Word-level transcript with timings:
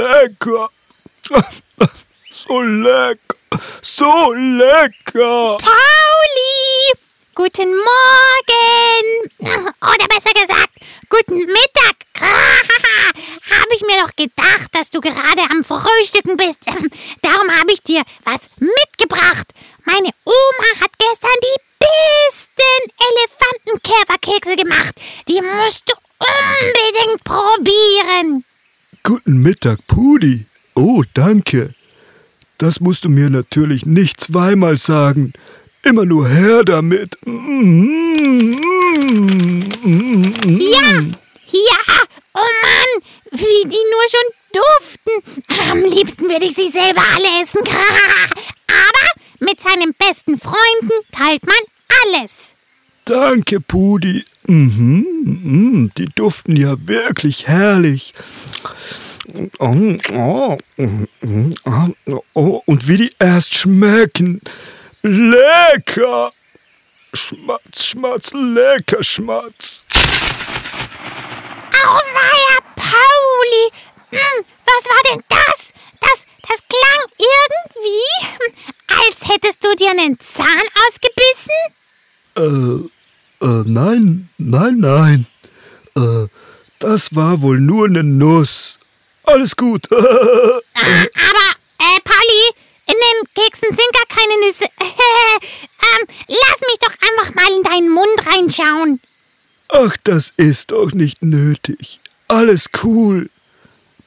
lecker. 0.00 0.68
So 2.30 2.60
lecker. 2.62 3.36
So 3.82 4.32
lecker. 4.32 5.58
Pauli! 5.58 6.92
Guten 7.34 7.68
Morgen! 7.68 9.04
Oder 9.80 10.08
besser 10.08 10.32
gesagt, 10.32 10.72
guten 11.08 11.38
Mittag! 11.46 11.96
Habe 12.20 13.74
ich 13.74 13.82
mir 13.82 14.02
doch 14.02 14.14
gedacht, 14.16 14.68
dass 14.72 14.90
du 14.90 15.00
gerade 15.00 15.42
am 15.50 15.64
Frühstücken 15.64 16.36
bist. 16.36 16.58
Darum 17.22 17.50
habe 17.50 17.72
ich 17.72 17.82
dir 17.82 18.02
was 18.24 18.50
mitgebracht. 18.58 19.46
Meine 19.84 20.10
Oma 20.24 20.80
hat 20.80 20.90
gestern 20.98 21.40
die 21.42 21.60
besten 21.78 22.92
Elefantenkäferkekse 23.08 24.56
gemacht. 24.56 24.94
Die 25.28 25.40
musst 25.40 25.88
du 25.88 25.94
unbedingt 26.18 27.24
probieren. 27.24 28.44
Guten 29.02 29.42
Mittag, 29.42 29.86
Pudi. 29.86 30.46
Oh, 30.74 31.02
danke. 31.14 31.74
Das 32.58 32.80
musst 32.80 33.04
du 33.04 33.08
mir 33.08 33.30
natürlich 33.30 33.86
nicht 33.86 34.20
zweimal 34.20 34.76
sagen. 34.76 35.32
Immer 35.82 36.04
nur 36.04 36.28
her 36.28 36.62
damit. 36.64 37.16
Ja, 37.24 37.32
ja, 41.52 41.80
oh 42.34 42.50
Mann, 42.62 43.02
wie 43.32 43.68
die 43.68 43.84
nur 43.90 44.06
schon 44.10 44.28
duften. 44.52 45.14
Am 45.70 45.82
liebsten 45.82 46.28
würde 46.28 46.44
ich 46.44 46.54
sie 46.54 46.68
selber 46.68 47.02
alle 47.14 47.42
essen. 47.42 47.60
Aber 48.66 49.06
mit 49.40 49.58
seinen 49.58 49.94
besten 49.94 50.38
Freunden 50.38 50.92
teilt 51.12 51.46
man 51.46 51.56
alles. 52.04 52.52
Danke, 53.06 53.60
Pudi. 53.60 54.24
Mhm, 54.46 55.06
mhm, 55.42 55.92
die 55.96 56.06
duften 56.06 56.56
ja 56.56 56.74
wirklich 56.86 57.46
herrlich. 57.46 58.14
Oh, 59.58 59.96
oh, 60.12 60.58
oh, 62.34 62.62
und 62.66 62.88
wie 62.88 62.96
die 62.96 63.10
erst 63.18 63.54
schmecken. 63.54 64.40
Lecker! 65.02 66.32
Schmatz, 67.14 67.84
Schmatz, 67.84 68.32
lecker 68.32 69.02
Schmatz. 69.02 69.84
Auweia, 71.72 72.60
Pauli! 72.76 73.70
Hm, 74.10 74.44
was 74.64 74.84
war 74.84 75.02
denn 75.12 75.22
das? 75.28 75.72
Das, 76.00 76.26
das 76.48 76.58
klang 76.68 77.00
irgendwie, 77.18 78.46
als 78.88 79.28
hättest 79.28 79.64
du 79.64 79.74
dir 79.76 79.90
einen 79.90 80.18
Zahn 80.18 80.62
ausgebissen? 80.88 81.60
Äh, 82.36 82.88
äh, 83.40 83.62
nein, 83.66 84.28
nein, 84.38 84.78
nein. 84.78 85.26
Äh, 85.96 86.28
das 86.78 87.14
war 87.14 87.42
wohl 87.42 87.60
nur 87.60 87.86
eine 87.86 88.02
Nuss. 88.02 88.78
Alles 89.24 89.56
gut. 89.56 89.88
Ah, 90.82 90.82
aber, 90.82 91.56
äh, 91.78 92.00
Pauli, 92.04 92.54
in 92.86 92.94
den 92.94 93.34
Keksen 93.34 93.68
sind 93.68 93.92
gar 93.92 94.06
keine 94.08 94.46
Nüsse. 94.46 94.64
ähm, 94.80 96.06
lass 96.26 96.60
mich 96.60 96.78
doch 96.80 96.94
einfach 97.06 97.34
mal 97.34 97.52
in 97.54 97.62
deinen 97.62 97.90
Mund 97.90 98.26
reinschauen. 98.26 99.00
Ach, 99.68 99.96
das 100.04 100.32
ist 100.36 100.70
doch 100.70 100.92
nicht 100.92 101.22
nötig. 101.22 102.00
Alles 102.28 102.70
cool. 102.82 103.28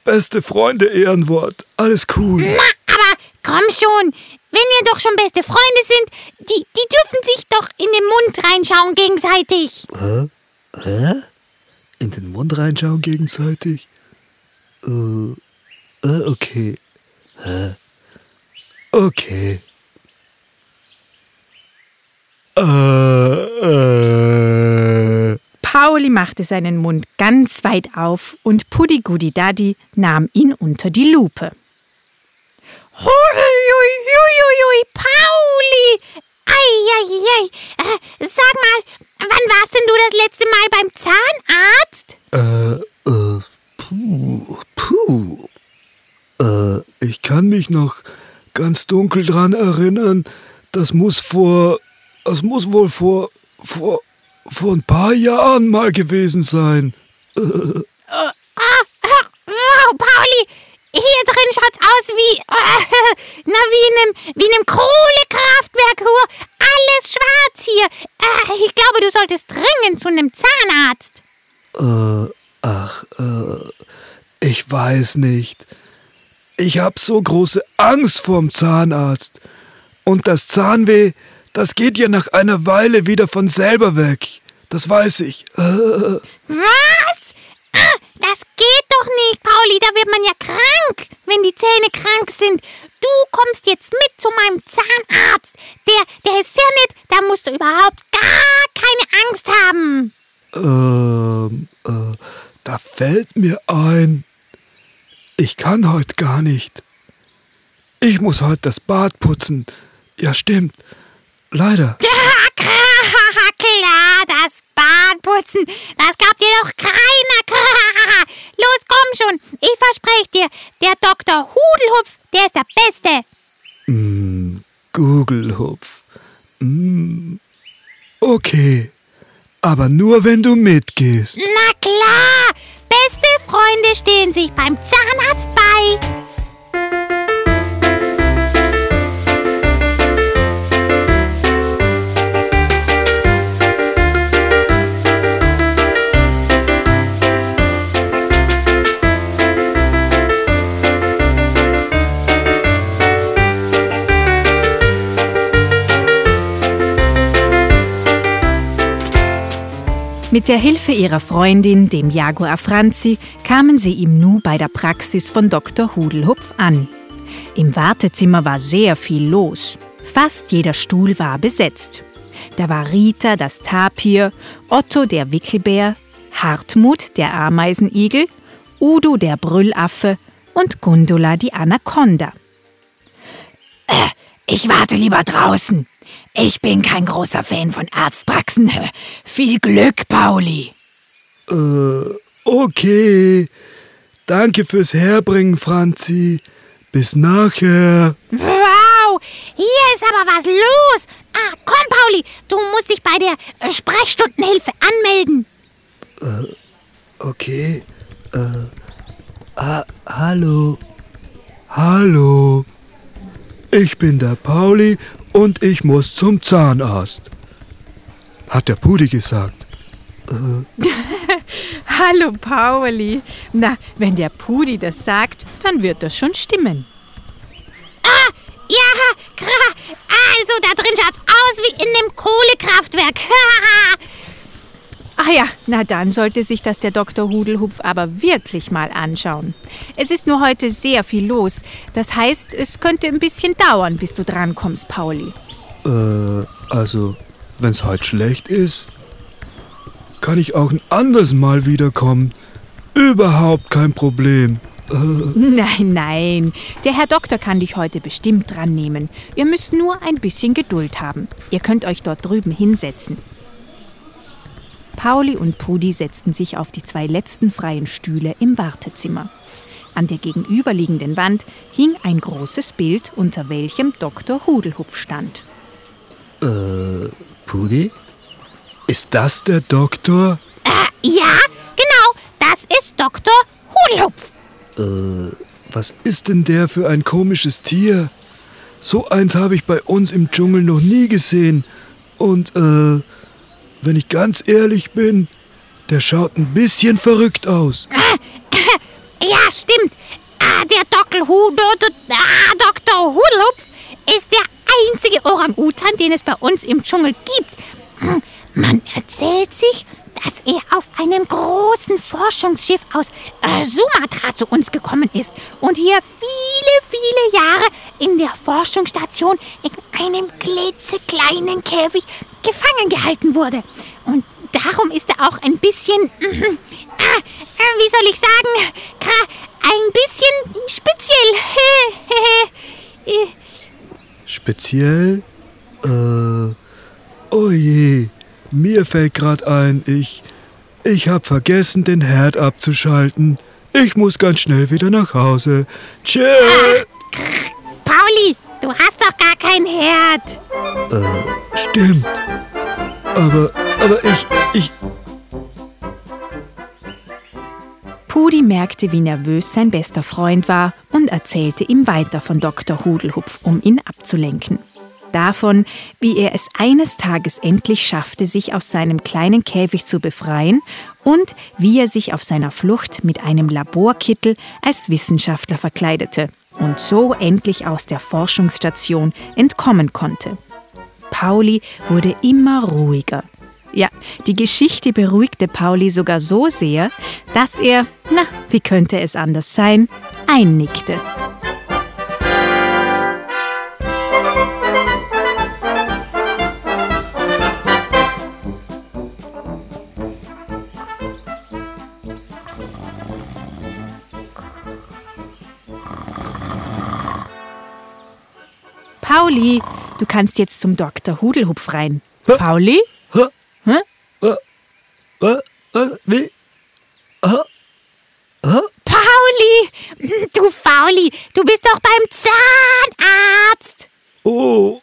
Beste 0.04 0.42
Freunde 0.42 0.88
Ehrenwort. 0.88 1.66
Alles 1.78 2.08
cool. 2.18 2.42
Na, 2.42 2.94
aber 2.94 3.20
komm 3.44 3.64
schon. 3.70 4.14
Wenn 4.54 4.62
wir 4.62 4.84
doch 4.92 5.00
schon 5.00 5.16
beste 5.16 5.42
Freunde 5.42 5.84
sind, 5.88 6.12
die, 6.48 6.64
die 6.78 6.88
dürfen 6.94 7.18
sich 7.24 7.48
doch 7.50 7.68
in 7.80 7.88
den 7.92 8.06
Mund 8.06 8.38
reinschauen 8.44 8.94
gegenseitig. 8.94 9.88
Hä? 10.00 10.30
Hä? 10.84 11.24
In 11.98 12.12
den 12.12 12.32
Mund 12.32 12.56
reinschauen 12.56 13.02
gegenseitig? 13.02 13.88
Äh, 14.86 15.34
äh 16.08 16.28
okay. 16.28 16.78
Hä? 17.42 17.76
Okay. 18.92 19.60
Äh, 22.56 22.62
äh. 23.72 25.38
Pauli 25.64 26.12
machte 26.12 26.44
seinen 26.44 26.78
Mund 26.78 27.06
ganz 27.18 27.64
weit 27.64 27.98
auf 27.98 28.38
und 28.44 28.70
Puddi 28.70 29.02
Gudi 29.02 29.32
Daddy 29.32 29.76
nahm 29.96 30.30
ihn 30.34 30.54
unter 30.54 30.92
die 30.92 31.12
Lupe. 31.12 31.54
Huiuiuiui, 33.00 34.84
Pauli! 34.94 36.00
Eieiei! 36.46 37.50
Äh, 37.80 37.98
sag 38.20 38.54
mal, 38.64 38.80
wann 39.20 39.46
warst 39.50 39.74
denn 39.74 39.88
du 39.88 39.94
das 39.98 40.14
letzte 40.24 40.46
Mal 40.46 40.68
beim 40.72 40.90
Zahnarzt? 40.94 42.18
Äh, 42.32 42.74
äh, 43.10 43.42
puh, 43.78 44.60
puh. 44.76 45.48
Äh, 46.40 46.82
ich 47.06 47.22
kann 47.24 47.48
mich 47.48 47.70
noch 47.70 47.96
ganz 48.54 48.86
dunkel 48.86 49.26
dran 49.26 49.54
erinnern. 49.54 50.26
Das 50.72 50.94
muss 50.94 51.20
vor. 51.20 51.80
Das 52.26 52.44
muss 52.44 52.72
wohl 52.72 52.90
vor. 52.90 53.30
vor. 53.64 54.02
vor 54.46 54.74
ein 54.74 54.84
paar 54.84 55.14
Jahren 55.14 55.68
mal 55.68 55.92
gewesen 55.92 56.44
sein. 56.44 56.94
Äh. 57.38 57.42
Ah, 58.08 58.34
ah, 58.56 58.84
wow, 59.48 59.98
Pauli! 59.98 60.48
Hier 60.94 61.24
drin 61.26 61.50
schaut's 61.54 61.80
aus 61.80 62.16
wie. 62.16 62.38
Äh, 62.38 63.16
na, 63.46 63.54
wie 63.54 63.88
in 63.90 63.98
einem, 64.02 64.36
wie 64.36 64.46
in 64.46 64.54
einem 64.54 64.66
Kohlekraftwerk. 64.66 66.02
Alles 66.60 67.12
schwarz 67.12 67.66
hier. 67.66 67.86
Äh, 67.86 68.66
ich 68.66 68.76
glaube, 68.76 69.02
du 69.02 69.10
solltest 69.12 69.46
dringend 69.50 70.00
zu 70.00 70.08
einem 70.10 70.32
Zahnarzt. 70.34 71.24
Äh, 71.80 72.32
ach, 72.62 73.04
äh. 73.20 73.70
Ich 74.40 74.70
weiß 74.70 75.16
nicht. 75.16 75.66
Ich 76.58 76.78
hab 76.80 77.00
so 77.00 77.22
große 77.22 77.64
Angst 77.78 78.20
vorm 78.22 78.52
Zahnarzt. 78.52 79.40
Und 80.04 80.28
das 80.28 80.48
Zahnweh, 80.48 81.14
das 81.54 81.76
geht 81.76 81.98
ja 81.98 82.10
nach 82.10 82.28
einer 82.28 82.66
Weile 82.66 83.08
wieder 83.08 83.28
von 83.28 83.48
selber 83.48 83.96
weg. 83.96 84.28
Das 84.70 84.90
weiß 84.90 85.22
ich. 85.22 85.46
Was? 85.56 87.24
Ah, 87.74 87.98
das 88.16 88.40
geht 88.58 88.86
doch 88.90 89.06
nicht, 89.06 89.44
Pauli. 89.44 89.80
Da 89.80 89.88
wird 89.96 90.12
man 90.12 90.24
ja 90.24 90.32
krank, 90.40 91.10
wenn 91.26 91.42
die 91.44 91.56
Zähne 91.56 91.90
krank 91.92 92.32
sind. 92.38 92.62
Du 93.00 93.08
kommst 93.32 93.66
jetzt 93.66 93.92
mit 93.92 94.12
zu 94.18 94.30
meinem 94.30 94.62
Zahnarzt. 94.66 95.56
Der, 95.88 96.04
der 96.26 96.42
ist 96.42 96.54
sehr 96.54 96.64
nett. 96.82 96.96
Da 97.10 97.22
musst 97.22 97.48
du 97.48 97.52
überhaupt 97.52 98.00
gar 98.12 98.66
keine 98.76 99.24
Angst 99.28 99.48
haben. 99.48 100.14
Ähm, 100.56 101.68
äh, 101.86 102.18
da 102.64 102.78
fällt 102.78 103.36
mir 103.36 103.60
ein. 103.68 104.24
Ich 105.36 105.58
kann 105.58 105.92
heute 105.92 106.16
gar 106.16 106.42
nicht. 106.42 106.84
Ich 108.04 108.20
muss 108.20 108.42
heute 108.42 108.64
das 108.64 108.82
Bad 108.82 109.18
putzen. 109.22 109.66
Ja, 110.20 110.34
stimmt. 110.34 110.76
Leider. 111.52 111.98
Klar, 113.58 114.26
das 114.28 114.60
Bad 114.76 115.22
putzen. 115.22 115.66
Das 115.98 116.18
gab 116.18 116.38
dir 116.38 116.48
doch 116.62 116.72
keiner. 116.76 117.44
Los, 118.58 118.80
komm 118.90 119.08
schon. 119.16 119.40
Ich 119.62 119.78
verspreche 119.78 120.30
dir, 120.34 120.48
der 120.82 120.96
Dr. 121.00 121.48
Hudelhupf, 121.48 122.18
der 122.34 122.46
ist 122.46 122.56
der 122.56 122.66
Beste. 122.76 123.26
Mm, 123.88 124.58
Gugelhupf. 124.92 126.04
Mm, 126.60 127.38
okay. 128.20 128.92
Aber 129.62 129.88
nur, 129.88 130.26
wenn 130.26 130.44
du 130.44 130.58
mitgehst. 130.58 131.38
Na 131.38 131.72
klar. 131.80 132.54
Beste 132.90 133.28
Freunde 133.48 133.96
stehen 133.96 134.34
sich 134.34 134.52
beim 134.52 134.78
Zahnarzt 134.84 135.48
bei. 135.56 136.23
Mit 160.34 160.48
der 160.48 160.58
Hilfe 160.58 160.94
ihrer 160.94 161.20
Freundin, 161.20 161.90
dem 161.90 162.10
Jaguar 162.10 162.58
Franzi, 162.58 163.20
kamen 163.44 163.78
sie 163.78 164.02
im 164.02 164.20
Nu 164.20 164.40
bei 164.44 164.58
der 164.58 164.68
Praxis 164.68 165.30
von 165.30 165.48
Dr. 165.48 165.96
Hudelhupf 165.96 166.56
an. 166.58 166.88
Im 167.56 167.76
Wartezimmer 167.76 168.44
war 168.44 168.58
sehr 168.58 168.96
viel 168.96 169.30
los. 169.30 169.78
Fast 170.04 170.52
jeder 170.52 170.74
Stuhl 170.74 171.20
war 171.20 171.38
besetzt. 171.38 172.02
Da 172.58 172.68
war 172.68 172.92
Rita 172.92 173.36
das 173.36 173.60
Tapir, 173.60 174.34
Otto 174.70 175.06
der 175.06 175.32
Wickelbär, 175.32 175.96
Hartmut 176.32 177.16
der 177.18 177.32
Ameisenigel, 177.36 178.26
Udo 178.80 179.18
der 179.18 179.38
Brüllaffe 179.38 180.18
und 180.56 180.82
Gundula 180.82 181.38
die 181.38 181.54
Anaconda. 181.54 182.34
Äh, 183.86 184.08
ich 184.48 184.68
warte 184.68 184.96
lieber 184.96 185.22
draußen, 185.22 185.86
ich 186.34 186.62
bin 186.62 186.82
kein 186.82 187.06
großer 187.06 187.44
Fan 187.44 187.72
von 187.72 187.88
Arztpraxen. 187.92 188.72
Viel 189.24 189.60
Glück, 189.60 190.08
Pauli. 190.08 190.74
Äh, 191.50 192.16
okay. 192.46 193.48
danke 194.26 194.66
fürs 194.66 194.94
Herbringen, 194.94 195.58
Franzi. 195.58 196.42
Bis 196.92 197.16
nachher. 197.16 198.16
Wow, 198.32 199.20
hier 199.56 199.66
ist 199.96 200.04
aber 200.08 200.30
was 200.32 200.46
los. 200.46 201.08
Ah, 201.34 201.56
komm, 201.66 201.86
Pauli, 201.90 202.24
du 202.48 202.58
musst 202.72 202.90
dich 202.90 203.02
bei 203.02 203.18
der 203.18 203.34
äh, 203.60 203.72
Sprechstundenhilfe 203.72 204.72
anmelden. 204.80 205.46
Okay. 207.20 207.84
Äh. 208.34 208.68
Ah, 209.56 209.84
hallo. 210.06 210.78
Hallo. 211.70 212.66
Ich 213.74 213.98
bin 213.98 214.20
der 214.20 214.36
Pauli 214.36 215.00
und 215.32 215.64
ich 215.64 215.84
muss 215.84 216.14
zum 216.14 216.44
Zahnarzt. 216.44 217.24
Hat 218.48 218.68
der 218.70 218.76
Pudi 218.76 219.08
gesagt. 219.08 219.66
Hallo 221.88 222.34
Pauli. 222.40 223.24
Na, 223.52 223.78
wenn 223.98 224.16
der 224.16 224.30
Pudi 224.30 224.78
das 224.78 225.04
sagt, 225.04 225.48
dann 225.64 225.82
wird 225.82 226.04
das 226.04 226.16
schon 226.16 226.36
stimmen. 226.36 226.86
Ah, 228.04 228.30
ja, 228.70 229.48
also 230.38 230.54
da 230.62 230.76
drin 230.80 230.94
schaut's 230.96 231.20
aus 231.26 231.58
wie 231.58 231.84
in 231.84 231.94
dem 232.00 232.16
Kohlekraftwerk. 232.16 233.16
Ach 235.16 235.28
ja, 235.32 235.46
na 235.68 235.84
dann 235.84 236.12
sollte 236.12 236.44
sich 236.44 236.62
das 236.62 236.80
der 236.80 236.92
Dr. 236.92 237.30
Hudelhupf 237.30 237.80
aber 237.82 238.22
wirklich 238.22 238.72
mal 238.72 238.90
anschauen. 238.92 239.54
Es 239.96 240.10
ist 240.10 240.26
nur 240.26 240.42
heute 240.42 240.70
sehr 240.70 241.04
viel 241.04 241.28
los. 241.28 241.62
Das 241.94 242.16
heißt, 242.16 242.54
es 242.54 242.80
könnte 242.80 243.08
ein 243.08 243.20
bisschen 243.20 243.54
dauern, 243.56 243.98
bis 243.98 244.14
du 244.16 244.24
drankommst, 244.24 244.88
Pauli. 244.88 245.32
Äh, 245.86 246.46
also, 246.70 247.16
wenn's 247.60 247.84
heute 247.84 248.04
schlecht 248.04 248.48
ist, 248.48 248.88
kann 250.22 250.40
ich 250.40 250.56
auch 250.56 250.72
ein 250.72 250.82
anderes 250.90 251.34
Mal 251.34 251.66
wiederkommen. 251.66 252.32
Überhaupt 252.96 253.70
kein 253.70 253.94
Problem. 253.94 254.60
Nein, 255.36 255.94
nein. 255.94 256.54
Der 256.84 256.96
Herr 256.96 257.08
Doktor 257.08 257.38
kann 257.38 257.60
dich 257.60 257.76
heute 257.78 258.00
bestimmt 258.00 258.54
dran 258.54 258.74
nehmen. 258.74 259.10
Ihr 259.36 259.46
müsst 259.46 259.74
nur 259.74 260.02
ein 260.04 260.16
bisschen 260.16 260.54
Geduld 260.54 261.02
haben. 261.02 261.28
Ihr 261.52 261.60
könnt 261.60 261.86
euch 261.86 262.04
dort 262.04 262.26
drüben 262.26 262.52
hinsetzen. 262.52 263.18
Pauli 265.04 265.36
und 265.36 265.58
Pudi 265.58 265.92
setzten 265.92 266.32
sich 266.32 266.56
auf 266.56 266.72
die 266.72 266.82
zwei 266.82 267.08
letzten 267.08 267.52
freien 267.52 267.88
Stühle 267.88 268.38
im 268.40 268.58
Wartezimmer. 268.58 269.28
An 269.96 270.08
der 270.08 270.18
gegenüberliegenden 270.18 271.18
Wand 271.18 271.44
hing 271.74 271.94
ein 272.04 272.22
großes 272.22 272.72
Bild, 272.72 273.12
unter 273.18 273.50
welchem 273.50 273.92
Dr. 274.00 274.48
Hudelhupf 274.48 274.96
stand. 274.96 275.44
Äh, 276.42 277.10
Pudi? 277.46 277.92
Ist 278.88 279.10
das 279.12 279.44
der 279.44 279.60
Doktor? 279.60 280.40
äh, 280.64 281.06
ja, 281.06 281.38
genau, 281.76 282.24
das 282.40 282.62
ist 282.80 282.94
Dr. 282.96 283.34
Hudelhupf. 283.76 284.32
Äh, 284.78 285.36
was 285.74 285.94
ist 286.06 286.30
denn 286.30 286.46
der 286.46 286.70
für 286.70 286.88
ein 286.88 287.04
komisches 287.04 287.62
Tier? 287.62 288.10
So 288.80 289.10
eins 289.10 289.36
habe 289.36 289.56
ich 289.56 289.66
bei 289.66 289.82
uns 289.82 290.14
im 290.14 290.32
Dschungel 290.32 290.62
noch 290.62 290.80
nie 290.80 291.10
gesehen. 291.10 291.66
Und, 292.18 292.56
äh, 292.56 293.02
wenn 293.86 293.96
ich 293.96 294.10
ganz 294.10 294.44
ehrlich 294.46 294.92
bin, 294.92 295.28
der 295.90 296.00
schaut 296.00 296.38
ein 296.38 296.54
bisschen 296.54 296.98
verrückt 296.98 297.48
aus. 297.48 297.88
Ja, 299.22 299.52
stimmt. 299.52 299.94
Ah, 300.40 300.66
der 300.66 300.84
Dr. 300.90 301.22
Ah. 301.22 302.54
Hudelhupf 303.08 303.64
ist 304.08 304.28
der 304.32 304.44
einzige 304.92 305.26
Orang-Utan, 305.26 305.96
den 305.98 306.12
es 306.12 306.24
bei 306.24 306.36
uns 306.36 306.64
im 306.64 306.84
Dschungel 306.84 307.14
gibt. 307.14 307.58
Hm, 308.00 308.22
Man 308.54 308.82
erzählt 308.96 309.54
sich, 309.54 309.86
dass 310.24 310.42
er 310.46 310.62
auf 310.78 310.86
einem 310.98 311.28
großen 311.28 311.98
Forschungsschiff 311.98 312.82
aus 312.94 313.08
äh, 313.42 313.64
Sumatra 313.64 314.34
zu 314.34 314.46
uns 314.48 314.72
gekommen 314.72 315.10
ist 315.14 315.34
und 315.60 315.78
hier 315.78 316.00
viele, 316.20 316.80
viele 316.90 317.44
Jahre 317.44 317.66
in 318.00 318.18
der 318.18 318.32
Forschungsstation 318.44 319.38
in 319.64 319.72
einem 320.00 320.28
klitzekleinen 320.40 321.64
Käfig 321.64 322.04
gefangen 322.44 322.90
gehalten 322.90 323.36
wurde. 323.36 323.64
Und 324.06 324.24
darum 324.52 324.92
ist 324.92 325.10
er 325.10 325.28
auch 325.28 325.42
ein 325.42 325.58
bisschen, 325.58 326.10
ah, 326.22 327.18
äh, 327.18 327.74
wie 327.80 327.90
soll 327.90 328.10
ich 328.10 328.20
sagen, 328.20 328.74
ein 329.64 329.92
bisschen 329.94 330.64
speziell. 330.68 331.34
Äh, 333.06 333.28
Speziell? 334.26 335.22
Äh, 335.84 336.56
oh 337.32 337.50
je, 337.52 338.08
mir 338.52 338.86
fällt 338.86 339.14
grad 339.14 339.46
ein, 339.46 339.84
ich, 339.86 340.24
ich 340.84 341.08
hab 341.10 341.26
vergessen, 341.26 341.84
den 341.84 342.02
Herd 342.02 342.38
abzuschalten. 342.38 343.38
Ich 343.74 343.96
muss 343.96 344.20
ganz 344.20 344.42
schnell 344.42 344.70
wieder 344.70 344.90
nach 344.90 345.14
Hause. 345.14 345.66
Tschüss. 346.04 346.24
Pauli, 347.84 348.36
du 348.62 348.70
hast 348.70 349.02
doch 349.02 349.18
gar 349.18 349.36
kein 349.38 349.66
Herd. 349.66 350.22
Stimmt. 351.56 352.06
Aber, 353.16 353.52
aber 353.84 354.04
ich, 354.04 354.26
ich, 354.54 354.72
Pudi 358.08 358.42
merkte, 358.42 358.92
wie 358.92 359.02
nervös 359.02 359.54
sein 359.54 359.70
bester 359.70 360.02
Freund 360.02 360.48
war 360.48 360.74
und 360.92 361.10
erzählte 361.10 361.64
ihm 361.64 361.86
weiter 361.86 362.20
von 362.20 362.40
Dr. 362.40 362.86
Hudelhupf, 362.86 363.40
um 363.44 363.62
ihn 363.62 363.80
abzulenken. 363.86 364.60
Davon, 365.12 365.66
wie 366.00 366.18
er 366.18 366.34
es 366.34 366.48
eines 366.58 366.98
Tages 366.98 367.38
endlich 367.38 367.86
schaffte, 367.86 368.26
sich 368.26 368.56
aus 368.56 368.72
seinem 368.72 369.04
kleinen 369.04 369.44
Käfig 369.44 369.86
zu 369.86 370.00
befreien 370.00 370.62
und 371.04 371.36
wie 371.60 371.80
er 371.80 371.88
sich 371.88 372.16
auf 372.16 372.24
seiner 372.24 372.50
Flucht 372.50 373.04
mit 373.04 373.24
einem 373.24 373.48
Laborkittel 373.48 374.36
als 374.64 374.90
Wissenschaftler 374.90 375.60
verkleidete 375.60 376.30
und 376.58 376.80
so 376.80 377.14
endlich 377.14 377.68
aus 377.68 377.86
der 377.86 378.00
Forschungsstation 378.00 379.14
entkommen 379.36 379.94
konnte. 379.94 380.38
Pauli 381.14 381.62
wurde 381.90 382.16
immer 382.24 382.64
ruhiger. 382.64 383.24
Ja, 383.72 383.88
die 384.26 384.36
Geschichte 384.36 384.92
beruhigte 384.92 385.48
Pauli 385.48 385.92
sogar 385.92 386.20
so 386.20 386.50
sehr, 386.50 386.90
dass 387.36 387.60
er, 387.60 387.86
na, 388.10 388.24
wie 388.50 388.60
könnte 388.60 389.00
es 389.00 389.16
anders 389.16 389.54
sein, 389.54 389.88
einnickte. 390.26 391.00
Pauli, 409.02 409.62
du 410.04 410.08
kannst 410.08 410.38
jetzt 410.38 410.60
zum 410.60 410.76
Dr. 410.76 411.22
Hudelhupf 411.22 411.74
rein. 411.74 412.02
Hä? 412.28 412.38
Pauli? 412.38 412.80
Hä? 413.14 413.28
Hä? 413.66 413.80
was, 415.20 415.98
wie? 416.06 416.30
Pauli, 418.84 419.70
du 420.34 420.52
Fauli, 420.52 421.10
du 421.34 421.44
bist 421.44 421.66
doch 421.66 421.80
beim 421.80 422.04
Zahnarzt. 422.10 423.90
Oh, 424.24 424.82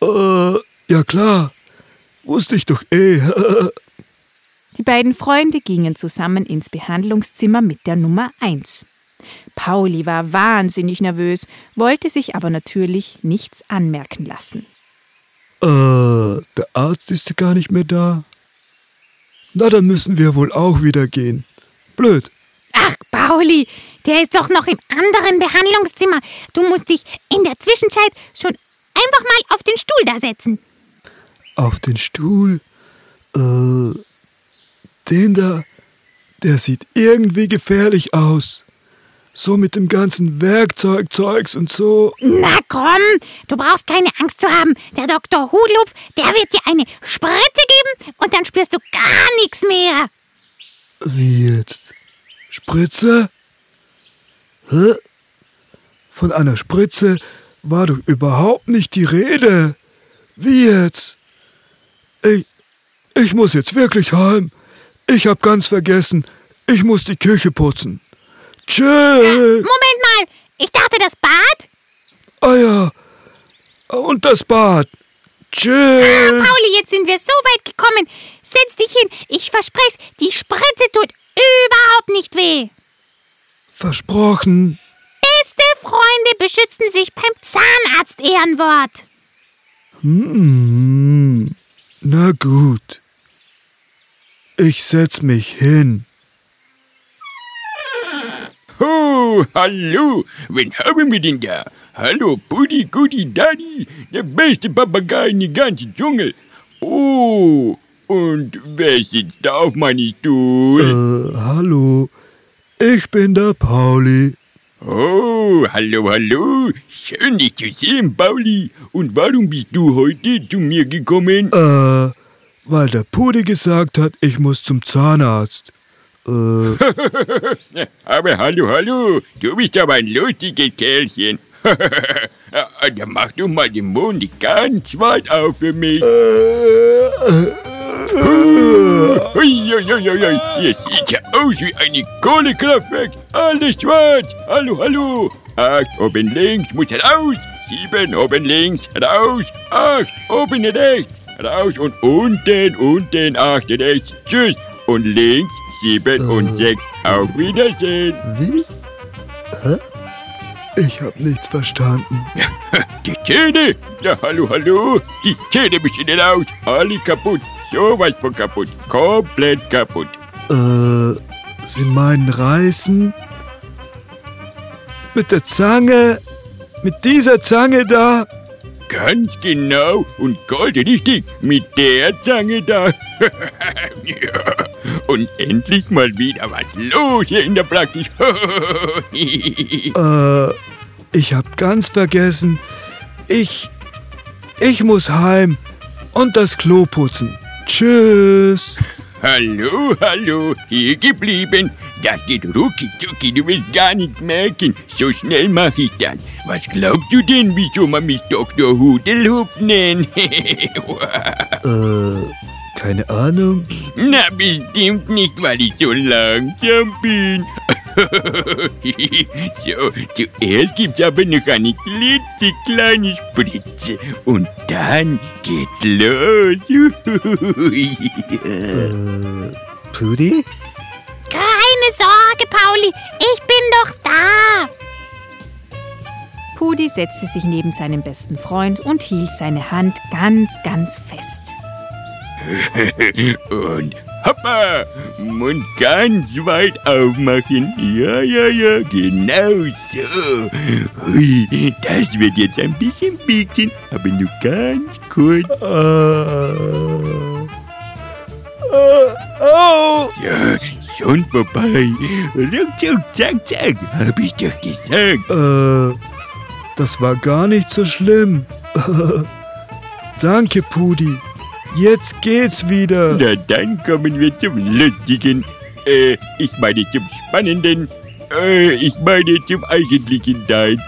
äh, 0.00 0.58
ja 0.88 1.02
klar. 1.02 1.52
Wusste 2.24 2.56
ich 2.56 2.64
doch 2.64 2.82
eh. 2.90 3.20
Die 4.78 4.82
beiden 4.82 5.14
Freunde 5.14 5.60
gingen 5.60 5.96
zusammen 5.96 6.46
ins 6.46 6.70
Behandlungszimmer 6.70 7.60
mit 7.60 7.86
der 7.86 7.96
Nummer 7.96 8.30
1. 8.40 8.86
Pauli 9.54 10.06
war 10.06 10.32
wahnsinnig 10.32 11.00
nervös, 11.00 11.46
wollte 11.74 12.08
sich 12.10 12.34
aber 12.34 12.50
natürlich 12.50 13.18
nichts 13.22 13.62
anmerken 13.68 14.24
lassen. 14.24 14.66
äh, 15.62 16.42
der 16.56 16.66
Arzt 16.72 17.10
ist 17.10 17.28
ja 17.28 17.34
gar 17.36 17.54
nicht 17.54 17.70
mehr 17.70 17.84
da. 17.84 18.24
Na, 19.54 19.68
dann 19.68 19.86
müssen 19.86 20.16
wir 20.18 20.34
wohl 20.34 20.50
auch 20.52 20.82
wieder 20.82 21.06
gehen. 21.06 21.44
Blöd. 21.96 22.30
Ach, 22.72 22.94
Pauli, 23.10 23.68
der 24.06 24.22
ist 24.22 24.34
doch 24.34 24.48
noch 24.48 24.66
im 24.66 24.78
anderen 24.88 25.38
Behandlungszimmer. 25.38 26.18
Du 26.54 26.66
musst 26.68 26.88
dich 26.88 27.04
in 27.28 27.44
der 27.44 27.58
Zwischenzeit 27.58 28.12
schon 28.34 28.52
einfach 28.94 29.22
mal 29.24 29.54
auf 29.54 29.62
den 29.62 29.76
Stuhl 29.76 30.04
da 30.06 30.18
setzen. 30.18 30.58
Auf 31.54 31.80
den 31.80 31.98
Stuhl. 31.98 32.60
Äh, 33.36 33.92
den 35.10 35.34
da, 35.34 35.64
der 36.42 36.58
sieht 36.58 36.86
irgendwie 36.94 37.46
gefährlich 37.48 38.14
aus. 38.14 38.64
So 39.34 39.56
mit 39.56 39.74
dem 39.76 39.88
ganzen 39.88 40.42
Werkzeugzeugs 40.42 41.56
und 41.56 41.72
so. 41.72 42.14
Na 42.20 42.58
komm, 42.68 43.00
du 43.48 43.56
brauchst 43.56 43.86
keine 43.86 44.10
Angst 44.18 44.40
zu 44.42 44.48
haben. 44.48 44.74
Der 44.94 45.06
Dr. 45.06 45.50
Hudelhupf, 45.50 45.94
der 46.18 46.26
wird 46.26 46.52
dir 46.52 46.60
eine 46.66 46.84
Spritze 47.02 47.32
geben 47.32 48.14
und 48.18 48.34
dann 48.34 48.44
spürst 48.44 48.74
du 48.74 48.78
gar 48.92 49.42
nichts 49.42 49.62
mehr. 49.62 50.08
Wie 51.00 51.56
jetzt? 51.56 51.80
Spritze? 52.50 53.30
Hä? 54.68 54.94
Von 56.10 56.30
einer 56.30 56.58
Spritze 56.58 57.16
war 57.62 57.86
doch 57.86 57.98
überhaupt 58.04 58.68
nicht 58.68 58.94
die 58.94 59.04
Rede. 59.04 59.74
Wie 60.36 60.66
jetzt? 60.66 61.16
Ich, 62.22 62.44
ich 63.14 63.32
muss 63.32 63.54
jetzt 63.54 63.74
wirklich 63.74 64.12
heim. 64.12 64.50
Ich 65.06 65.26
hab 65.26 65.40
ganz 65.40 65.66
vergessen, 65.66 66.26
ich 66.66 66.84
muss 66.84 67.04
die 67.04 67.16
Küche 67.16 67.50
putzen. 67.50 68.01
Tschüss. 68.72 68.86
Moment 68.86 69.66
mal, 69.68 70.26
ich 70.56 70.70
dachte 70.70 70.96
das 70.98 71.14
Bad? 71.16 71.68
Ah 72.40 72.54
ja. 72.54 72.90
Und 73.88 74.24
das 74.24 74.42
Bad. 74.44 74.88
Tschüss. 75.50 75.68
Pauli, 75.68 76.76
jetzt 76.76 76.88
sind 76.88 77.06
wir 77.06 77.18
so 77.18 77.32
weit 77.32 77.66
gekommen. 77.66 78.08
Setz 78.42 78.76
dich 78.76 78.90
hin, 78.92 79.10
ich 79.28 79.50
verspreche 79.50 79.98
die 80.20 80.32
Spritze 80.32 80.84
tut 80.90 81.12
überhaupt 81.34 82.08
nicht 82.08 82.34
weh. 82.34 82.68
Versprochen. 83.74 84.78
Beste 85.20 85.62
Freunde 85.82 86.30
beschützen 86.38 86.90
sich 86.90 87.12
beim 87.12 87.32
Zahnarzt-Ehrenwort. 87.42 89.04
Hm. 90.00 91.54
Na 92.00 92.32
gut. 92.32 93.02
Ich 94.56 94.82
setz 94.82 95.20
mich 95.20 95.48
hin. 95.48 96.06
Oh, 98.84 99.44
hallo, 99.54 100.24
wen 100.48 100.72
haben 100.74 101.12
wir 101.12 101.20
denn 101.20 101.38
da? 101.38 101.64
Hallo, 101.94 102.36
Pudi 102.48 102.84
Gudi 102.90 103.32
Daddy, 103.32 103.86
der 104.12 104.24
beste 104.24 104.70
Papagei 104.70 105.28
in 105.28 105.38
den 105.38 105.54
ganzen 105.54 105.94
Dschungel. 105.94 106.34
Oh, 106.80 107.78
und 108.08 108.58
wer 108.74 109.00
sitzt 109.00 109.38
da 109.40 109.52
auf 109.52 109.76
meinem 109.76 110.12
Stuhl? 110.18 110.82
Äh, 110.82 111.36
hallo. 111.36 112.10
Ich 112.80 113.08
bin 113.08 113.34
der 113.34 113.54
Pauli. 113.54 114.34
Oh, 114.80 115.64
hallo, 115.72 116.10
hallo. 116.10 116.72
Schön, 116.88 117.38
dich 117.38 117.54
zu 117.54 117.70
sehen, 117.70 118.16
Pauli. 118.16 118.72
Und 118.90 119.14
warum 119.14 119.48
bist 119.48 119.68
du 119.70 119.94
heute 119.94 120.48
zu 120.48 120.58
mir 120.58 120.86
gekommen? 120.86 121.52
Äh, 121.52 122.10
weil 122.64 122.88
der 122.88 123.04
Pudi 123.04 123.44
gesagt 123.44 123.98
hat, 123.98 124.14
ich 124.20 124.40
muss 124.40 124.64
zum 124.64 124.84
Zahnarzt. 124.84 125.72
Äh, 126.26 126.30
Aber 128.04 128.38
hallo, 128.38 128.68
hallo. 128.68 129.20
Du 129.40 129.56
bist 129.56 129.76
aber 129.76 129.94
ein 129.94 130.06
lustiges 130.06 130.70
Kerlchen. 130.76 131.38
Dann 131.62 133.08
mach 133.08 133.32
du 133.32 133.48
mal 133.48 133.70
den 133.70 133.86
Mund 133.86 134.28
ganz 134.38 134.98
weit 134.98 135.28
auf 135.30 135.56
für 135.58 135.72
mich. 135.72 136.02
Uiuiuiui, 139.34 140.38
ihr 140.60 140.74
sieht 140.74 141.10
ja 141.10 141.18
aus 141.32 141.60
wie 141.60 141.74
eine 141.76 142.02
Kohlekraftwerk. 142.20 143.12
Alles 143.32 143.80
schwarz. 143.80 144.28
Hallo, 144.46 144.78
hallo. 144.78 145.32
Acht 145.56 145.98
oben 145.98 146.32
links 146.34 146.72
muss 146.72 146.92
raus. 146.92 147.36
Sieben 147.68 148.14
oben 148.14 148.44
links 148.44 148.88
raus. 149.00 149.44
Acht 149.70 150.12
oben 150.28 150.64
rechts 150.66 151.14
raus. 151.42 151.78
Und 151.78 151.94
unten, 152.02 152.76
unten 152.76 153.36
acht 153.36 153.70
rechts. 153.70 154.14
Tschüss. 154.26 154.56
Und 154.86 155.04
links 155.04 155.52
sieben 155.82 156.30
und 156.30 156.56
sechs. 156.56 156.82
Auf 157.04 157.28
Wiedersehen. 157.36 158.14
wie? 158.38 158.64
Hä? 159.62 159.76
Ich 160.76 161.02
hab 161.02 161.18
nichts 161.20 161.48
verstanden. 161.48 162.24
Die 163.06 163.14
Zähne. 163.26 163.74
Ja, 164.00 164.16
hallo, 164.22 164.48
hallo. 164.48 165.00
Die 165.24 165.36
Zähne 165.50 165.78
müssen 165.80 166.18
raus. 166.18 166.46
Alle 166.64 166.98
kaputt. 166.98 167.40
So 167.70 167.98
weit 167.98 168.16
von 168.18 168.34
kaputt. 168.34 168.68
Komplett 168.88 169.68
kaputt. 169.68 170.08
Äh, 170.48 171.18
Sie 171.66 171.84
meinen 171.84 172.28
reißen? 172.28 173.12
Mit 175.14 175.30
der 175.30 175.44
Zange? 175.44 176.18
Mit 176.82 176.94
dieser 177.04 177.40
Zange 177.42 177.84
da? 177.86 178.26
Ganz 178.88 179.38
genau 179.40 180.04
und 180.18 180.36
gold 180.48 180.76
richtig 180.76 181.24
mit 181.40 181.64
der 181.76 182.20
Zange 182.22 182.62
da. 182.62 182.86
ja. 184.04 184.62
Und 185.06 185.28
endlich 185.38 185.90
mal 185.90 186.16
wieder 186.16 186.50
was 186.50 186.66
los 186.74 187.28
hier 187.28 187.44
in 187.44 187.54
der 187.54 187.64
Praxis. 187.64 188.10
Äh, 189.14 190.48
ich 191.12 191.34
hab 191.34 191.56
ganz 191.56 191.88
vergessen. 191.88 192.58
Ich. 193.28 193.68
Ich 194.60 194.82
muss 194.82 195.10
heim 195.10 195.58
und 196.12 196.36
das 196.36 196.56
Klo 196.56 196.86
putzen. 196.86 197.36
Tschüss. 197.66 198.78
hallo, 199.22 199.94
hallo, 200.00 200.54
hier 200.68 200.96
geblieben. 200.96 201.70
Das 202.02 202.24
geht 202.26 202.44
rucki 202.56 202.88
zucki, 202.98 203.32
du 203.32 203.46
wirst 203.46 203.72
gar 203.72 203.94
nicht 203.94 204.20
merken. 204.20 204.74
So 204.88 205.12
schnell 205.12 205.48
mache 205.48 205.82
ich 205.82 205.96
das. 205.98 206.16
Was 206.46 206.66
glaubst 206.68 207.12
du 207.12 207.22
denn, 207.22 207.54
wieso 207.54 207.86
man 207.86 208.04
mich 208.06 208.20
Dr. 208.28 208.76
Hudelhupf 208.78 209.60
nennt? 209.60 210.08
Äh, 211.64 212.01
keine 212.82 213.08
Ahnung. 213.08 213.64
Na, 213.94 214.28
bestimmt 214.36 215.08
nicht, 215.08 215.40
weil 215.40 215.60
ich 215.60 215.72
so 215.78 215.92
langsam 215.92 216.92
bin. 217.00 217.46
so, 219.64 219.90
zuerst 220.16 220.76
gibt's 220.76 221.00
aber 221.00 221.24
noch 221.24 221.46
eine 221.46 221.74
klitzekleine 221.74 223.16
Spritze. 223.16 223.98
Und 224.24 224.48
dann 224.66 225.20
geht's 225.42 225.84
los. 225.84 226.58
Äh, 228.44 229.52
Pudi? 229.92 230.44
Keine 231.30 231.88
Sorge, 231.96 232.46
Pauli, 232.50 232.88
ich 233.18 233.40
bin 233.42 233.64
doch 233.84 233.90
da. 234.02 234.68
Pudi 236.58 236.88
setzte 236.88 237.26
sich 237.26 237.44
neben 237.44 237.72
seinem 237.72 238.02
besten 238.02 238.36
Freund 238.36 238.80
und 238.80 239.02
hielt 239.02 239.30
seine 239.38 239.70
Hand 239.70 239.96
ganz, 240.10 240.50
ganz 240.64 240.98
fest. 240.98 241.52
Und 243.50 243.94
hoppa, 244.24 244.84
Mund 245.18 245.64
ganz 245.78 246.36
weit 246.44 246.78
aufmachen. 246.86 247.72
Ja, 247.78 248.22
ja, 248.22 248.46
ja, 248.48 248.80
genau 248.82 249.64
so. 249.90 250.50
Hui, 251.06 251.74
das 251.82 252.18
wird 252.18 252.36
jetzt 252.38 252.58
ein 252.58 252.72
bisschen 252.74 253.16
pieksen, 253.18 253.70
aber 253.90 254.08
nur 254.08 254.30
ganz 254.42 255.00
kurz. 255.08 255.48
Äh, 255.60 256.52
äh, 258.72 259.10
au! 259.40 260.10
Ja, 260.22 260.58
schon 260.98 261.24
vorbei. 261.26 261.88
Ruckzuck, 262.34 263.00
zack, 263.12 263.46
zack, 263.46 263.76
hab 263.98 264.18
ich 264.18 264.34
doch 264.34 264.60
gesagt. 264.60 265.30
Äh, 265.30 265.94
das 266.76 267.00
war 267.00 267.16
gar 267.16 267.46
nicht 267.46 267.70
so 267.70 267.84
schlimm. 267.84 268.46
Danke, 270.20 270.62
Pudi. 270.62 271.18
Jetzt 271.76 272.20
geht's 272.20 272.68
wieder. 272.68 273.16
Na, 273.18 273.34
dann 273.48 273.82
kommen 273.84 274.18
wir 274.18 274.38
zum 274.38 274.58
Lustigen. 274.78 275.44
Äh, 275.86 276.16
ich 276.38 276.50
meine 276.58 276.84
zum 276.90 277.02
Spannenden. 277.28 277.88
Äh, 278.40 278.72
ich 278.74 278.94
meine 279.00 279.38
zum 279.46 279.64
Eigentlichen. 279.64 280.44
Nein, 280.48 280.80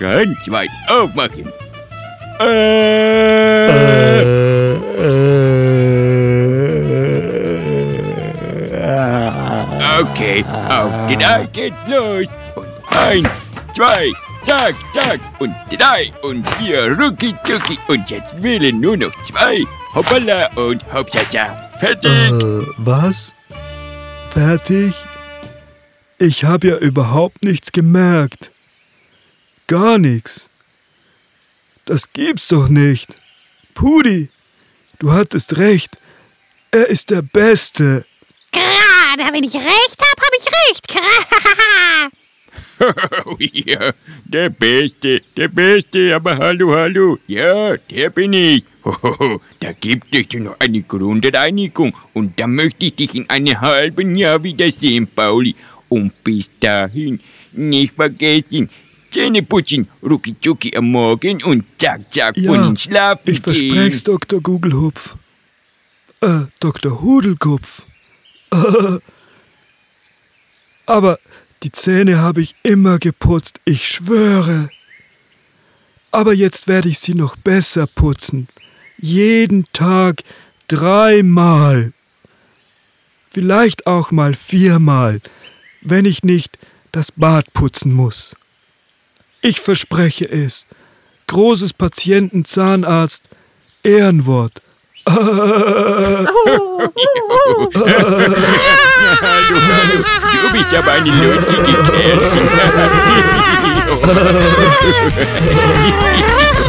ganz 0.00 0.50
weit 0.50 0.70
aufmachen. 0.88 1.46
Äh, 2.40 3.62
okay, 10.00 10.44
auf 10.68 10.90
drei 11.06 11.46
geht's 11.52 11.76
los. 11.86 12.26
Und 12.56 12.66
eins, 12.98 13.28
zwei, 13.76 14.10
zack, 14.44 14.74
zack. 14.94 15.20
Und 15.38 15.54
drei 15.70 16.12
und 16.22 16.48
vier, 16.56 16.96
rucki 16.98 17.34
zucki. 17.44 17.78
Und 17.88 18.10
jetzt 18.10 18.42
wählen 18.42 18.80
nur 18.80 18.96
noch 18.96 19.12
zwei. 19.22 19.64
Hoppala 19.94 20.50
und 20.54 20.82
hoppsasa. 20.92 21.70
Fertig. 21.78 22.10
Äh, 22.10 22.66
was? 22.78 23.34
Fertig? 24.32 24.94
Ich 26.18 26.44
habe 26.44 26.68
ja 26.68 26.76
überhaupt 26.76 27.42
nichts 27.42 27.72
gemerkt. 27.72 28.50
Gar 29.66 29.98
nichts. 29.98 30.48
Das 31.84 32.12
gibt's 32.12 32.48
doch 32.48 32.68
nicht. 32.68 33.16
Pudi, 33.74 34.30
du 34.98 35.12
hattest 35.12 35.56
recht. 35.56 35.98
Er 36.70 36.86
ist 36.88 37.10
der 37.10 37.22
Beste. 37.22 38.06
Gerade 38.52 39.32
wenn 39.32 39.44
ich 39.44 39.54
recht 39.54 39.98
hab, 40.00 40.20
hab 40.20 40.32
ich 40.38 40.46
recht. 40.70 42.12
Ja, 43.38 43.92
der 44.24 44.50
Beste, 44.50 45.22
der 45.36 45.48
Beste, 45.48 46.14
aber 46.14 46.36
hallo, 46.36 46.74
hallo. 46.74 47.18
Ja, 47.26 47.76
der 47.76 48.10
bin 48.10 48.32
ich. 48.32 48.64
Hohoho, 48.84 49.40
da 49.60 49.72
gibt 49.72 50.14
es 50.14 50.38
noch 50.38 50.58
eine 50.58 50.82
Grundreinigung 50.82 51.96
und 52.14 52.38
da 52.38 52.46
möchte 52.46 52.86
ich 52.86 52.96
dich 52.96 53.14
in 53.14 53.30
einem 53.30 53.60
halben 53.60 54.16
Jahr 54.16 54.42
wiedersehen, 54.42 55.06
Pauli. 55.06 55.54
Und 55.88 56.24
bis 56.24 56.50
dahin, 56.58 57.20
nicht 57.52 57.94
vergessen, 57.94 58.70
Zähne 59.10 59.42
putzen, 59.42 59.88
rucki 60.02 60.74
am 60.74 60.90
Morgen 60.90 61.42
und 61.44 61.64
zack, 61.78 62.00
zack, 62.12 62.36
Ja, 62.36 62.50
von 62.50 62.70
ins 62.70 62.82
Schlafen 62.84 63.34
Ich 63.34 63.40
versprech's, 63.40 64.02
Dr. 64.02 64.40
Gugelhupf. 64.40 65.16
Äh, 66.22 66.46
Dr. 66.60 67.02
Hudelkopf. 67.02 67.82
Aber 70.86 71.18
die 71.62 71.72
Zähne 71.72 72.18
habe 72.18 72.42
ich 72.42 72.54
immer 72.62 72.98
geputzt, 72.98 73.60
ich 73.64 73.88
schwöre. 73.88 74.68
Aber 76.10 76.34
jetzt 76.34 76.68
werde 76.68 76.88
ich 76.88 76.98
sie 76.98 77.14
noch 77.14 77.36
besser 77.36 77.86
putzen. 77.86 78.48
Jeden 78.98 79.66
Tag 79.72 80.22
dreimal. 80.68 81.92
Vielleicht 83.30 83.86
auch 83.86 84.10
mal 84.10 84.34
viermal, 84.34 85.20
wenn 85.80 86.04
ich 86.04 86.22
nicht 86.22 86.58
das 86.90 87.12
Bad 87.12 87.52
putzen 87.54 87.94
muss. 87.94 88.36
Ich 89.40 89.60
verspreche 89.60 90.28
es. 90.28 90.66
Großes 91.28 91.72
Patienten, 91.72 92.44
Zahnarzt, 92.44 93.24
Ehrenwort. 93.82 94.60
Hallo, 95.04 95.32
hallo. 95.34 96.90
Du 100.32 100.52
bist 100.52 100.74
aber 100.74 100.92
eine 100.92 101.10
lustige 101.10 101.72
Kerl. 101.82 102.18
Don't 106.32 106.56
you 106.56 106.61